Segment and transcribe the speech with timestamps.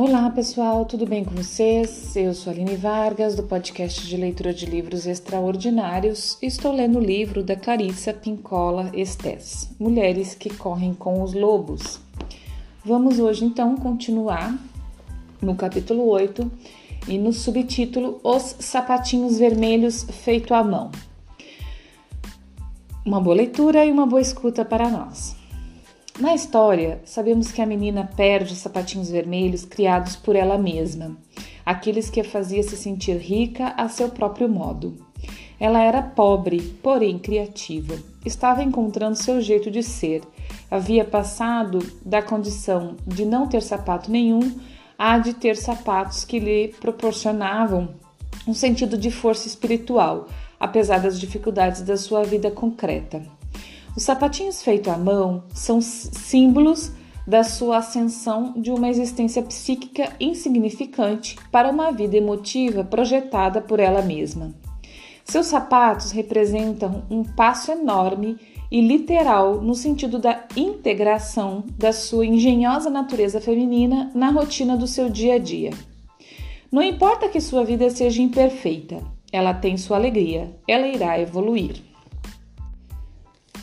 [0.00, 2.14] Olá pessoal, tudo bem com vocês?
[2.14, 7.42] Eu sou Aline Vargas, do podcast de leitura de livros extraordinários, estou lendo o livro
[7.42, 11.98] da Clarissa Pincola Estes, Mulheres que Correm com os Lobos.
[12.84, 14.56] Vamos hoje então continuar
[15.42, 16.48] no capítulo 8
[17.08, 20.92] e no subtítulo Os Sapatinhos Vermelhos Feito à Mão.
[23.04, 25.37] Uma boa leitura e uma boa escuta para nós.
[26.20, 31.16] Na história, sabemos que a menina perde os sapatinhos vermelhos criados por ela mesma,
[31.64, 34.96] aqueles que a fazia se sentir rica a seu próprio modo.
[35.60, 37.94] Ela era pobre, porém criativa.
[38.26, 40.22] Estava encontrando seu jeito de ser.
[40.68, 44.58] Havia passado da condição de não ter sapato nenhum
[44.98, 47.90] a de ter sapatos que lhe proporcionavam
[48.44, 50.26] um sentido de força espiritual,
[50.58, 53.37] apesar das dificuldades da sua vida concreta.
[53.96, 56.92] Os sapatinhos feitos à mão são símbolos
[57.26, 64.00] da sua ascensão de uma existência psíquica insignificante para uma vida emotiva projetada por ela
[64.00, 64.54] mesma.
[65.24, 68.38] Seus sapatos representam um passo enorme
[68.70, 75.10] e literal no sentido da integração da sua engenhosa natureza feminina na rotina do seu
[75.10, 75.70] dia a dia.
[76.72, 81.87] Não importa que sua vida seja imperfeita, ela tem sua alegria, ela irá evoluir.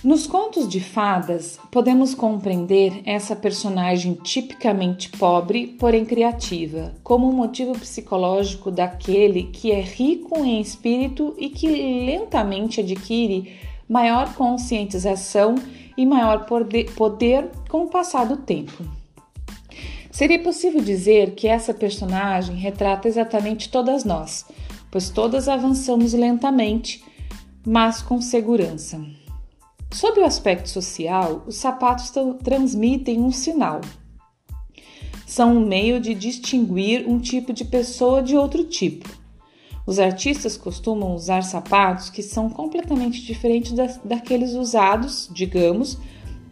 [0.06, 7.72] Nos contos de fadas, podemos compreender essa personagem tipicamente pobre, porém criativa, como um motivo
[7.72, 11.66] psicológico daquele que é rico em espírito e que
[12.06, 13.58] lentamente adquire
[13.90, 15.56] maior conscientização
[15.98, 18.86] e maior poder com o passar do tempo.
[20.12, 24.46] Seria possível dizer que essa personagem retrata exatamente todas nós,
[24.92, 27.04] pois todas avançamos lentamente,
[27.66, 29.25] mas com segurança.
[29.96, 32.12] Sob o aspecto social, os sapatos
[32.44, 33.80] transmitem um sinal.
[35.26, 39.08] São um meio de distinguir um tipo de pessoa de outro tipo.
[39.88, 45.98] Os artistas costumam usar sapatos que são completamente diferentes da, daqueles usados, digamos,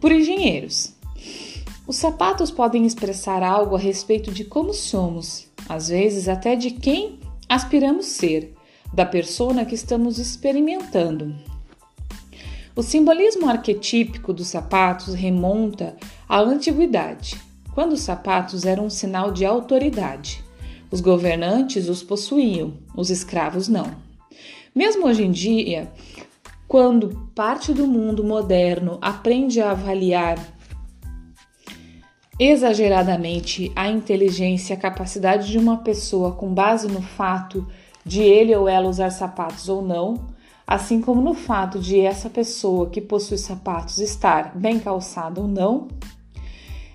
[0.00, 0.94] por engenheiros.
[1.86, 7.20] Os sapatos podem expressar algo a respeito de como somos, às vezes até de quem
[7.46, 8.54] aspiramos ser,
[8.90, 11.53] da persona que estamos experimentando.
[12.76, 15.96] O simbolismo arquetípico dos sapatos remonta
[16.28, 17.40] à antiguidade,
[17.72, 20.42] quando os sapatos eram um sinal de autoridade.
[20.90, 23.94] Os governantes os possuíam, os escravos não.
[24.74, 25.92] Mesmo hoje em dia,
[26.66, 30.36] quando parte do mundo moderno aprende a avaliar
[32.40, 37.64] exageradamente a inteligência e a capacidade de uma pessoa com base no fato
[38.04, 40.33] de ele ou ela usar sapatos ou não,
[40.66, 45.88] assim como no fato de essa pessoa que possui sapatos estar bem calçada ou não.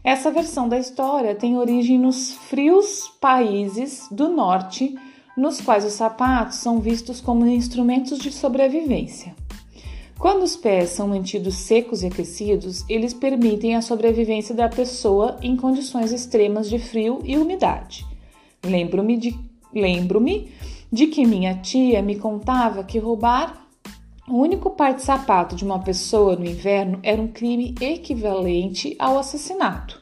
[0.03, 4.95] Essa versão da história tem origem nos frios países do norte,
[5.37, 9.35] nos quais os sapatos são vistos como instrumentos de sobrevivência.
[10.17, 15.55] Quando os pés são mantidos secos e aquecidos, eles permitem a sobrevivência da pessoa em
[15.55, 18.05] condições extremas de frio e umidade.
[18.65, 19.39] Lembro-me de,
[19.73, 20.19] lembro
[20.91, 23.67] de que minha tia me contava que roubar
[24.27, 29.17] o único par de sapato de uma pessoa no inverno era um crime equivalente ao
[29.17, 29.99] assassinato.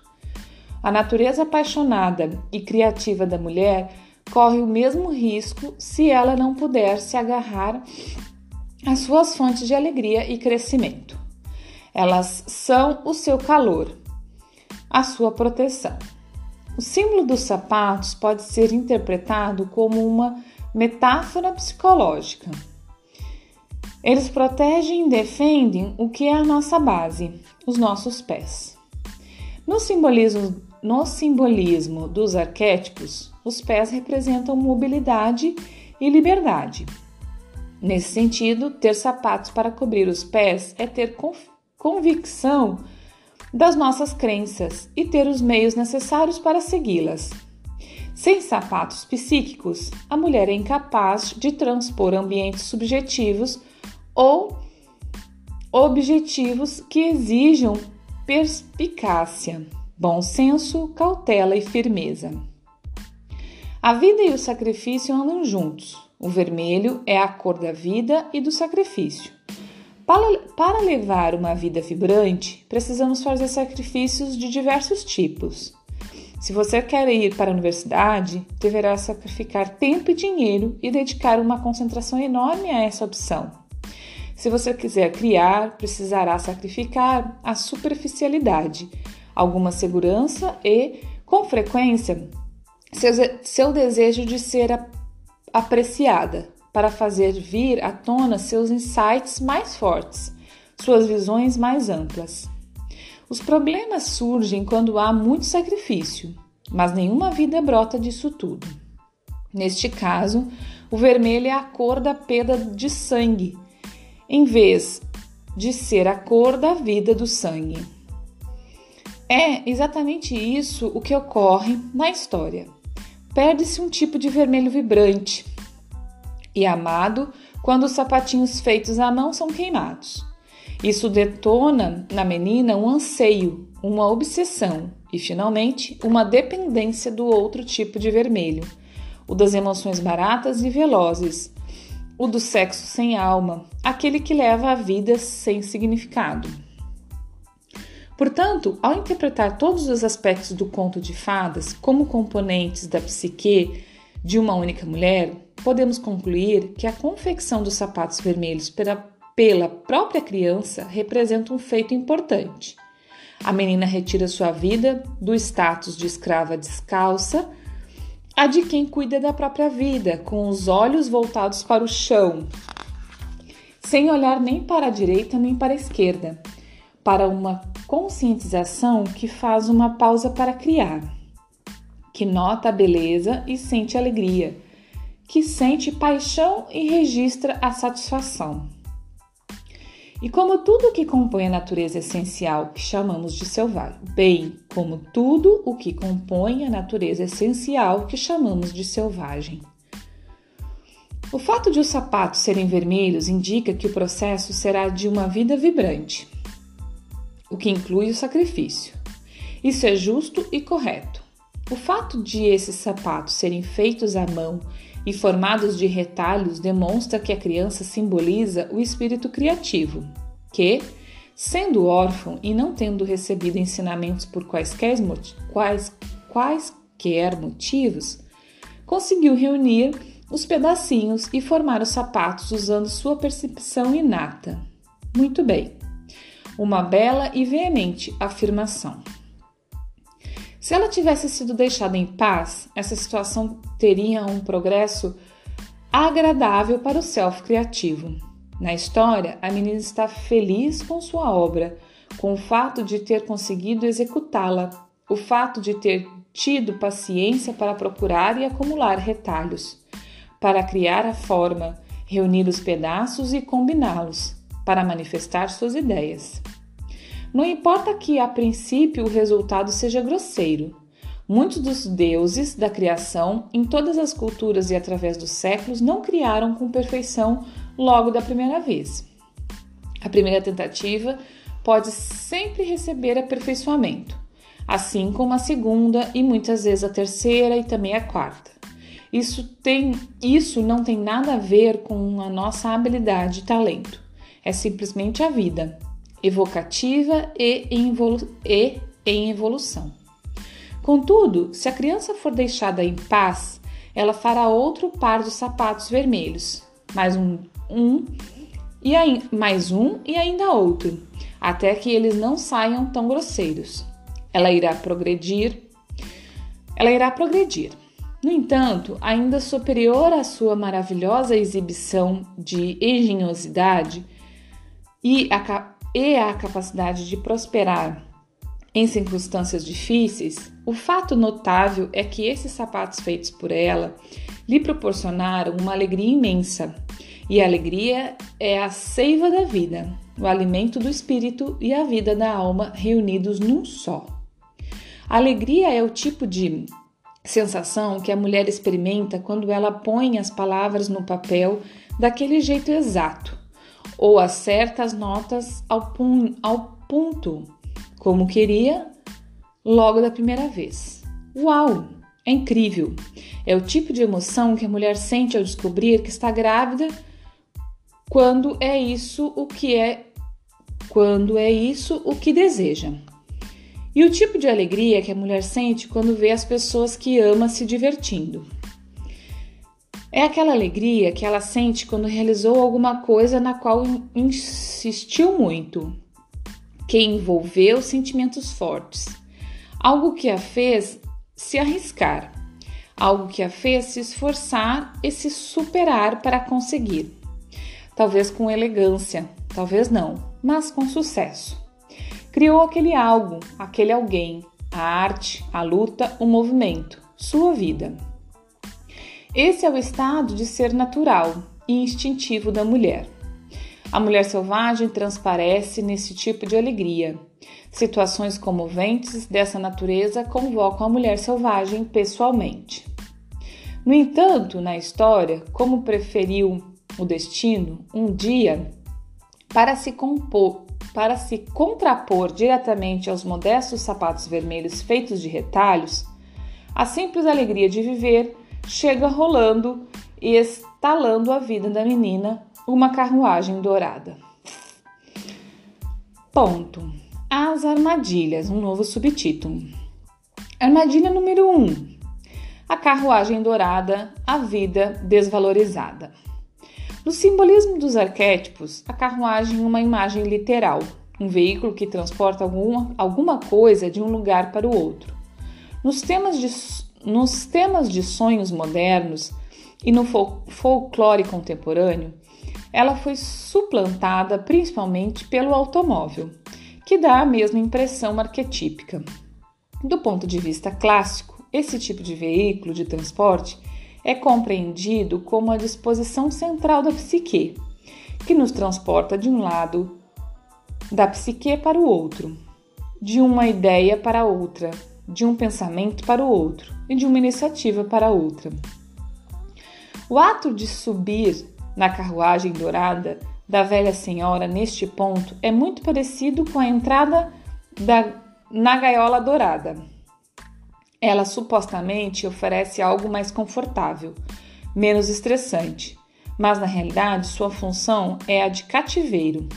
[0.83, 3.89] A natureza apaixonada e criativa da mulher
[4.29, 7.81] corre o mesmo risco se ela não puder se agarrar
[8.85, 11.17] às suas fontes de alegria e crescimento.
[11.93, 13.97] Elas são o seu calor,
[14.89, 15.97] a sua proteção.
[16.77, 20.43] O símbolo dos sapatos pode ser interpretado como uma
[20.77, 22.51] metáfora psicológica.
[24.03, 27.33] Eles protegem e defendem o que é a nossa base,
[27.65, 28.77] os nossos pés.
[29.65, 35.55] No simbolismo, no simbolismo dos arquétipos, os pés representam mobilidade
[35.99, 36.85] e liberdade.
[37.81, 41.17] Nesse sentido, ter sapatos para cobrir os pés é ter
[41.75, 42.77] convicção
[43.51, 47.46] das nossas crenças e ter os meios necessários para segui-las.
[48.17, 53.61] Sem sapatos psíquicos, a mulher é incapaz de transpor ambientes subjetivos
[54.15, 54.57] ou
[55.71, 57.79] objetivos que exijam
[58.25, 62.31] perspicácia, bom senso, cautela e firmeza.
[63.79, 65.95] A vida e o sacrifício andam juntos.
[66.19, 69.31] O vermelho é a cor da vida e do sacrifício.
[70.07, 75.76] Para, para levar uma vida vibrante, precisamos fazer sacrifícios de diversos tipos.
[76.39, 81.61] Se você quer ir para a universidade, deverá sacrificar tempo e dinheiro e dedicar uma
[81.61, 83.51] concentração enorme a essa opção.
[84.35, 88.87] Se você quiser criar, precisará sacrificar a superficialidade,
[89.35, 92.29] alguma segurança e, com frequência,
[92.93, 93.11] seu,
[93.41, 94.79] seu desejo de ser
[95.51, 100.31] apreciada, para fazer vir à tona seus insights mais fortes,
[100.79, 102.47] suas visões mais amplas.
[103.29, 106.33] Os problemas surgem quando há muito sacrifício,
[106.71, 108.65] mas nenhuma vida brota disso tudo.
[109.53, 110.47] Neste caso,
[110.89, 113.57] o vermelho é a cor da perda de sangue,
[114.29, 115.01] em vez
[115.57, 117.85] de ser a cor da vida do sangue.
[119.27, 122.67] É exatamente isso o que ocorre na história.
[123.33, 125.45] Perde-se um tipo de vermelho vibrante
[126.55, 130.26] e amado quando os sapatinhos feitos à mão são queimados.
[130.83, 137.97] Isso detona na menina um anseio, uma obsessão e, finalmente, uma dependência do outro tipo
[137.97, 138.63] de vermelho,
[139.27, 141.53] o das emoções baratas e velozes,
[142.17, 146.47] o do sexo sem alma, aquele que leva a vida sem significado.
[148.17, 153.83] Portanto, ao interpretar todos os aspectos do conto de fadas como componentes da psique
[154.23, 155.33] de uma única mulher,
[155.63, 161.93] podemos concluir que a confecção dos sapatos vermelhos pela, pela própria criança representa um feito
[161.93, 162.75] importante.
[163.43, 167.47] A menina retira sua vida do status de escrava descalça
[168.35, 172.47] a de quem cuida da própria vida, com os olhos voltados para o chão,
[173.79, 176.41] sem olhar nem para a direita nem para a esquerda,
[177.03, 181.01] para uma conscientização que faz uma pausa para criar,
[182.11, 184.57] que nota a beleza e sente alegria,
[185.27, 188.76] que sente paixão e registra a satisfação.
[190.21, 194.97] E como tudo o que compõe a natureza essencial que chamamos de selvagem, bem como
[195.13, 199.61] tudo o que compõe a natureza essencial que chamamos de selvagem.
[201.31, 205.55] O fato de os sapatos serem vermelhos indica que o processo será de uma vida
[205.55, 206.27] vibrante,
[207.49, 208.95] o que inclui o sacrifício.
[209.63, 211.21] Isso é justo e correto.
[211.69, 214.61] O fato de esses sapatos serem feitos à mão
[215.07, 220.03] e formados de retalhos demonstra que a criança simboliza o espírito criativo,
[220.51, 220.81] que,
[221.33, 224.97] sendo órfão e não tendo recebido ensinamentos por quaisquer,
[225.53, 225.95] quais,
[226.27, 228.19] quaisquer motivos,
[228.85, 229.95] conseguiu reunir
[230.29, 234.59] os pedacinhos e formar os sapatos usando sua percepção inata.
[235.15, 235.77] Muito bem.
[236.57, 239.01] Uma bela e veemente afirmação.
[240.67, 245.15] Se ela tivesse sido deixada em paz, essa situação teria um progresso
[245.89, 248.17] agradável para o self criativo.
[248.59, 251.77] Na história, a menina está feliz com sua obra,
[252.17, 258.37] com o fato de ter conseguido executá-la, o fato de ter tido paciência para procurar
[258.37, 259.81] e acumular retalhos,
[260.37, 264.35] para criar a forma, reunir os pedaços e combiná-los,
[264.65, 266.41] para manifestar suas ideias.
[267.37, 270.75] Não importa que a princípio o resultado seja grosseiro.
[271.29, 276.55] Muitos dos deuses da criação, em todas as culturas e através dos séculos, não criaram
[276.55, 277.45] com perfeição
[277.77, 279.05] logo da primeira vez.
[280.01, 281.19] A primeira tentativa
[281.63, 284.17] pode sempre receber aperfeiçoamento,
[284.67, 288.49] assim como a segunda e muitas vezes a terceira e também a quarta.
[289.13, 289.93] Isso, tem,
[290.23, 294.01] isso não tem nada a ver com a nossa habilidade e talento.
[294.43, 295.77] É simplesmente a vida
[296.21, 299.93] evocativa e em, evolução.
[300.81, 303.59] Contudo, se a criança for deixada em paz,
[303.93, 308.05] ela fará outro par de sapatos vermelhos, mais um, um
[308.81, 311.05] e aí, mais um e ainda outro,
[311.41, 313.85] até que eles não saiam tão grosseiros.
[314.31, 315.63] Ela irá progredir.
[316.75, 317.71] Ela irá progredir.
[318.23, 324.05] No entanto, ainda superior à sua maravilhosa exibição de engenhosidade
[325.03, 328.05] e a e a capacidade de prosperar
[328.71, 333.95] em circunstâncias difíceis, o fato notável é que esses sapatos feitos por ela
[334.47, 336.75] lhe proporcionaram uma alegria imensa.
[337.27, 342.15] E a alegria é a seiva da vida, o alimento do espírito e a vida
[342.15, 344.05] da alma reunidos num só.
[345.09, 346.67] A alegria é o tipo de
[347.23, 351.59] sensação que a mulher experimenta quando ela põe as palavras no papel
[351.99, 353.46] daquele jeito exato
[353.97, 357.43] ou acerta as notas ao, pun ao ponto,
[357.99, 358.87] como queria
[359.65, 361.03] logo da primeira vez.
[361.35, 361.87] Uau!
[362.25, 362.93] É incrível!
[363.45, 366.87] É o tipo de emoção que a mulher sente ao descobrir que está grávida
[368.09, 370.07] quando é isso o que é
[370.89, 372.93] quando é isso o que deseja.
[373.93, 377.49] E o tipo de alegria que a mulher sente quando vê as pessoas que ama
[377.49, 378.45] se divertindo.
[380.17, 383.83] É aquela alegria que ela sente quando realizou alguma coisa na qual
[384.15, 385.95] insistiu muito,
[386.87, 389.15] que envolveu sentimentos fortes,
[389.79, 390.99] algo que a fez
[391.35, 392.31] se arriscar,
[392.99, 397.15] algo que a fez se esforçar e se superar para conseguir.
[397.95, 401.63] Talvez com elegância, talvez não, mas com sucesso.
[402.31, 407.95] Criou aquele algo, aquele alguém, a arte, a luta, o movimento, sua vida.
[409.35, 413.07] Esse é o estado de ser natural e instintivo da mulher.
[413.91, 417.17] A mulher selvagem transparece nesse tipo de alegria.
[417.71, 422.85] Situações comoventes dessa natureza convocam a mulher selvagem pessoalmente.
[423.85, 426.61] No entanto, na história, como preferiu
[426.97, 428.71] o destino, um dia,
[429.53, 436.05] para se compor, para se contrapor diretamente aos modestos sapatos vermelhos feitos de retalhos,
[436.75, 438.35] a simples alegria de viver
[438.67, 439.87] chega rolando
[440.21, 444.17] e estalando a vida da menina uma carruagem dourada.
[446.31, 446.91] Ponto.
[447.29, 449.61] As armadilhas, um novo subtítulo.
[450.59, 451.55] Armadilha número 1.
[451.55, 451.97] Um,
[452.67, 456.11] a carruagem dourada, a vida desvalorizada.
[457.05, 460.79] No simbolismo dos arquétipos, a carruagem é uma imagem literal,
[461.19, 465.15] um veículo que transporta alguma, alguma coisa de um lugar para o outro.
[465.83, 466.47] Nos temas de,
[467.07, 469.31] nos temas de sonhos modernos
[469.81, 472.13] e no fol folclore contemporâneo,
[472.73, 476.29] ela foi suplantada principalmente pelo automóvel,
[476.85, 479.01] que dá a mesma impressão arquetípica.
[479.81, 483.57] Do ponto de vista clássico, esse tipo de veículo de transporte
[484.03, 487.55] é compreendido como a disposição central da psique,
[488.25, 489.97] que nos transporta de um lado
[490.91, 492.37] da psique para o outro,
[493.01, 494.71] de uma ideia para outra,
[495.07, 498.51] de um pensamento para o outro e de uma iniciativa para outra.
[500.09, 501.45] O ato de subir
[501.75, 507.31] na carruagem dourada da velha senhora neste ponto é muito parecido com a entrada
[507.79, 508.13] da,
[508.51, 509.75] na gaiola dourada.
[510.99, 514.15] Ela supostamente oferece algo mais confortável,
[514.75, 515.97] menos estressante,
[516.37, 519.47] mas na realidade sua função é a de cativeiro.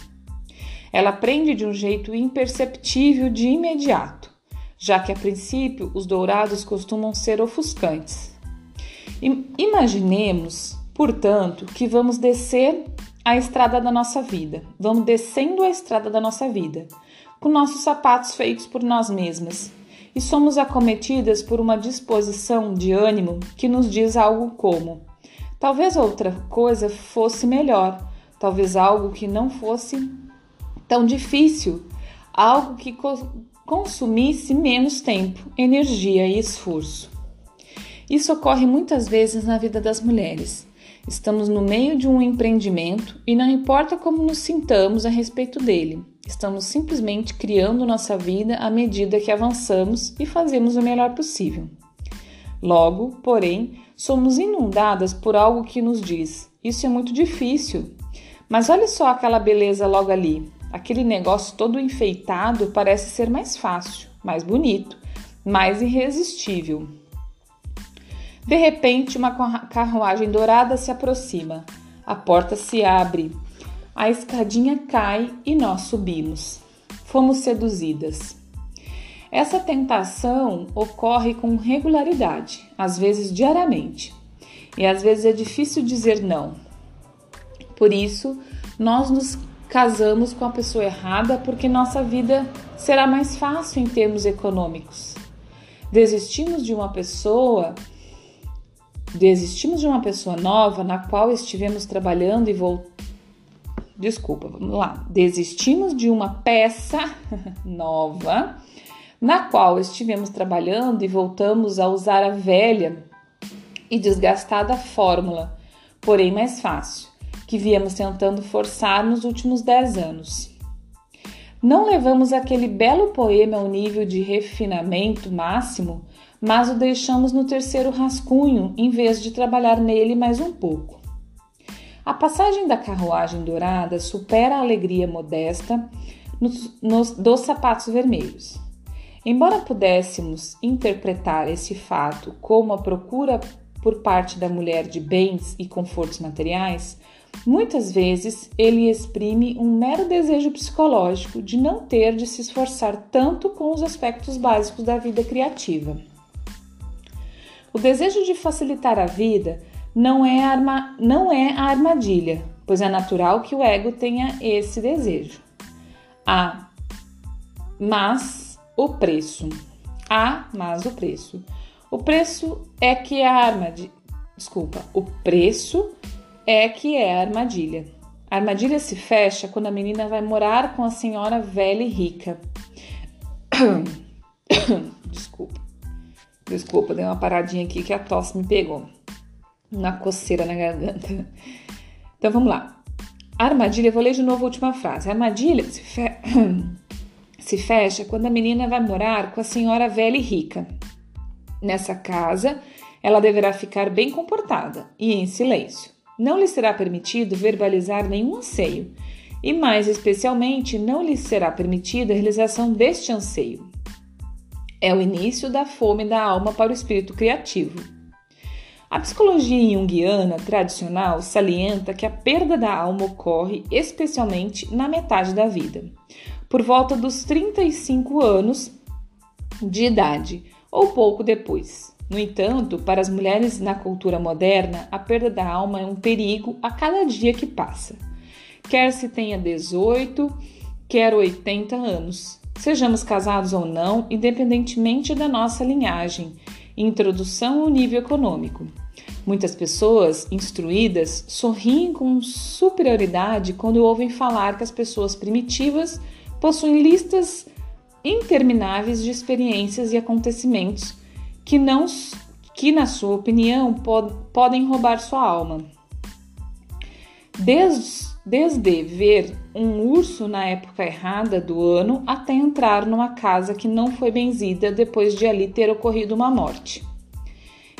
[0.92, 4.29] Ela prende de um jeito imperceptível de imediato,
[4.82, 8.34] já que a princípio os dourados costumam ser ofuscantes.
[9.58, 12.86] Imaginemos, portanto, que vamos descer
[13.22, 14.62] a estrada da nossa vida.
[14.78, 16.88] Vamos descendo a estrada da nossa vida,
[17.38, 19.70] com nossos sapatos feitos por nós mesmas
[20.14, 25.02] e somos acometidas por uma disposição de ânimo que nos diz algo como:
[25.58, 28.02] talvez outra coisa fosse melhor,
[28.38, 30.10] talvez algo que não fosse
[30.88, 31.84] tão difícil,
[32.32, 32.96] algo que
[33.70, 37.08] consumisse menos tempo, energia e esforço.
[38.10, 40.66] Isso ocorre muitas vezes na vida das mulheres.
[41.06, 46.04] Estamos no meio de um empreendimento e não importa como nos sintamos a respeito dele,
[46.26, 51.70] estamos simplesmente criando nossa vida à medida que avançamos e fazemos o melhor possível.
[52.60, 57.94] Logo, porém, somos inundadas por algo que nos diz: isso é muito difícil.
[58.48, 60.50] Mas olha só aquela beleza logo ali.
[60.72, 64.96] Aquele negócio todo enfeitado parece ser mais fácil, mais bonito,
[65.44, 66.88] mais irresistível.
[68.46, 71.64] De repente, uma carruagem dourada se aproxima.
[72.06, 73.30] A porta se abre.
[73.94, 76.60] A escadinha cai e nós subimos.
[77.04, 78.36] Fomos seduzidas.
[79.30, 84.12] Essa tentação ocorre com regularidade, às vezes diariamente,
[84.76, 86.54] e às vezes é difícil dizer não.
[87.76, 88.40] Por isso,
[88.76, 89.38] nós nos
[89.70, 92.46] casamos com a pessoa errada porque nossa vida
[92.76, 95.14] será mais fácil em termos econômicos.
[95.90, 97.74] Desistimos de uma pessoa
[99.14, 102.90] Desistimos de uma pessoa nova na qual estivemos trabalhando e voltamos.
[103.96, 105.04] Desculpa, vamos lá.
[105.10, 107.12] Desistimos de uma peça
[107.64, 108.56] nova
[109.20, 113.04] na qual estivemos trabalhando e voltamos a usar a velha
[113.90, 115.58] e desgastada fórmula,
[116.00, 117.09] porém mais fácil,
[117.50, 120.56] que viemos tentando forçar nos últimos dez anos.
[121.60, 126.06] Não levamos aquele belo poema ao nível de refinamento máximo
[126.40, 130.98] mas o deixamos no terceiro rascunho em vez de trabalhar nele mais um pouco.
[132.04, 135.90] A passagem da carruagem dourada supera a alegria modesta
[136.40, 138.58] nos, nos, dos sapatos vermelhos.
[139.24, 143.38] Embora pudéssemos interpretar esse fato como a procura
[143.82, 146.98] por parte da mulher de bens e confortos materiais,
[147.46, 153.50] muitas vezes ele exprime um mero desejo psicológico de não ter de se esforçar tanto
[153.50, 155.96] com os aspectos básicos da vida criativa.
[157.72, 159.62] O desejo de facilitar a vida
[159.94, 164.80] não é, arma, não é a armadilha, pois é natural que o ego tenha esse
[164.80, 165.40] desejo.
[166.26, 166.68] A,
[167.78, 169.48] mas o preço.
[170.08, 171.42] A, mas o preço.
[171.90, 173.90] O preço é que é a armadilha.
[174.36, 175.90] Desculpa, o preço
[176.50, 177.86] é que é a armadilha.
[178.28, 182.40] A armadilha se fecha quando a menina vai morar com a senhora velha e rica.
[185.06, 185.60] Desculpa.
[186.46, 188.88] Desculpa, dei uma paradinha aqui que a tosse me pegou.
[189.70, 191.24] Uma coceira na garganta.
[192.18, 192.82] Então vamos lá.
[193.38, 195.08] A armadilha, vou ler de novo a última frase.
[195.08, 196.10] A armadilha se, fe...
[197.38, 200.66] se fecha quando a menina vai morar com a senhora velha e rica.
[201.62, 202.60] Nessa casa,
[203.00, 205.99] ela deverá ficar bem comportada e em silêncio.
[206.20, 208.92] Não lhe será permitido verbalizar nenhum anseio,
[209.42, 213.66] e mais especialmente, não lhe será permitida a realização deste anseio.
[214.82, 217.82] É o início da fome da alma para o espírito criativo.
[218.90, 225.46] A psicologia junguiana tradicional salienta que a perda da alma ocorre especialmente na metade da
[225.46, 225.90] vida,
[226.50, 228.70] por volta dos 35 anos
[229.62, 231.89] de idade ou pouco depois.
[232.10, 236.58] No entanto, para as mulheres na cultura moderna, a perda da alma é um perigo
[236.60, 237.94] a cada dia que passa.
[238.68, 240.28] Quer se tenha 18,
[240.88, 242.40] quer 80 anos.
[242.58, 246.32] Sejamos casados ou não, independentemente da nossa linhagem,
[246.76, 248.66] introdução ao nível econômico.
[249.24, 256.00] Muitas pessoas instruídas sorriem com superioridade quando ouvem falar que as pessoas primitivas
[256.40, 257.46] possuem listas
[258.04, 260.98] intermináveis de experiências e acontecimentos
[261.50, 261.84] que não
[262.54, 265.64] que na sua opinião pod, podem roubar sua alma.
[267.36, 273.66] Desde, desde ver um urso na época errada do ano até entrar numa casa que
[273.66, 276.86] não foi benzida depois de ali ter ocorrido uma morte.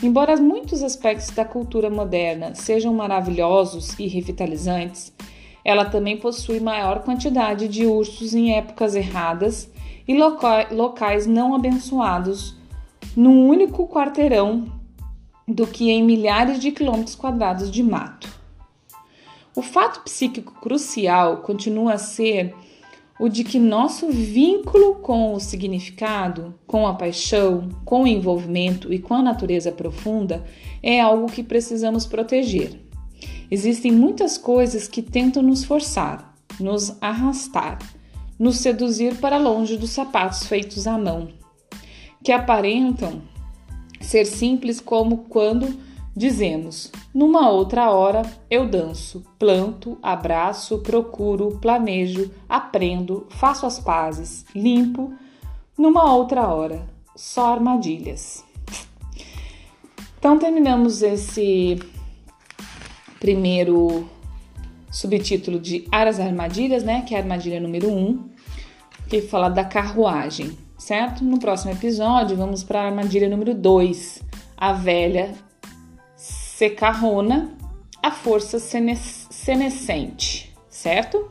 [0.02, 5.12] Embora muitos aspectos da cultura moderna sejam maravilhosos e revitalizantes,
[5.64, 9.70] ela também possui maior quantidade de ursos em épocas erradas
[10.08, 10.18] e
[10.72, 12.58] locais não abençoados
[13.16, 14.66] num único quarteirão
[15.46, 18.28] do que em milhares de quilômetros quadrados de mato.
[19.54, 22.54] O fato psíquico crucial continua a ser
[23.18, 28.98] o de que nosso vínculo com o significado, com a paixão, com o envolvimento e
[28.98, 30.42] com a natureza profunda
[30.82, 32.80] é algo que precisamos proteger.
[33.50, 37.78] Existem muitas coisas que tentam nos forçar, nos arrastar,
[38.38, 41.28] nos seduzir para longe dos sapatos feitos à mão,
[42.22, 43.22] que aparentam
[44.00, 45.78] ser simples como quando
[46.16, 55.12] dizemos: numa outra hora eu danço, planto, abraço, procuro, planejo, aprendo, faço as pazes, limpo,
[55.76, 58.44] numa outra hora, só armadilhas.
[60.18, 61.78] Então terminamos esse
[63.18, 64.08] primeiro
[64.90, 67.02] subtítulo de Aras Armadilhas, né?
[67.02, 68.30] Que é a armadilha número 1, um,
[69.08, 70.58] que fala da carruagem,
[70.90, 71.22] certo?
[71.22, 74.24] No próximo episódio, vamos para a armadilha número 2,
[74.56, 75.32] a velha
[76.16, 77.52] secarrona,
[78.02, 81.30] a força senescente, certo?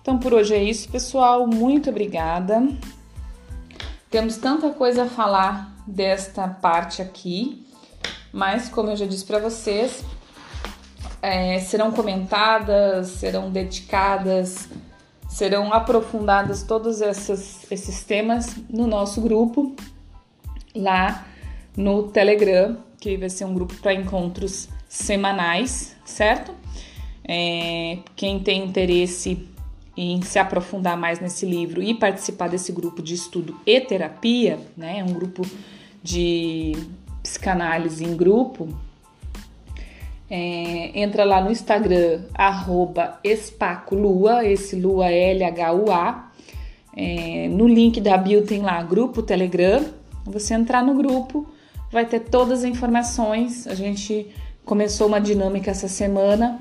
[0.00, 1.46] Então por hoje é isso, pessoal.
[1.46, 2.66] Muito obrigada.
[4.10, 7.66] Temos tanta coisa a falar desta parte aqui,
[8.32, 10.02] mas como eu já disse para vocês,
[11.20, 14.70] é, serão comentadas, serão dedicadas,
[15.36, 19.76] serão aprofundadas todos esses, esses temas no nosso grupo
[20.74, 21.26] lá
[21.76, 26.54] no Telegram, que vai ser um grupo para encontros semanais, certo?
[27.22, 29.46] É, quem tem interesse
[29.94, 35.00] em se aprofundar mais nesse livro e participar desse grupo de estudo e terapia, né?
[35.00, 35.42] É um grupo
[36.02, 36.72] de
[37.22, 38.74] psicanálise em grupo,
[40.28, 42.22] é, entra lá no Instagram,
[43.22, 46.30] espaculua, esse lua L-H-U-A.
[46.96, 49.84] É, no link da bio tem lá grupo Telegram.
[50.24, 51.46] Você entrar no grupo,
[51.92, 53.66] vai ter todas as informações.
[53.66, 54.26] A gente
[54.64, 56.60] começou uma dinâmica essa semana.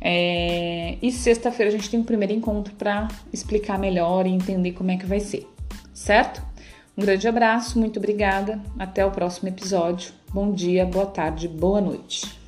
[0.00, 4.90] É, e sexta-feira a gente tem um primeiro encontro para explicar melhor e entender como
[4.90, 5.48] é que vai ser,
[5.94, 6.42] certo?
[6.96, 8.60] Um grande abraço, muito obrigada.
[8.78, 10.12] Até o próximo episódio.
[10.32, 12.43] Bom dia, boa tarde, boa noite.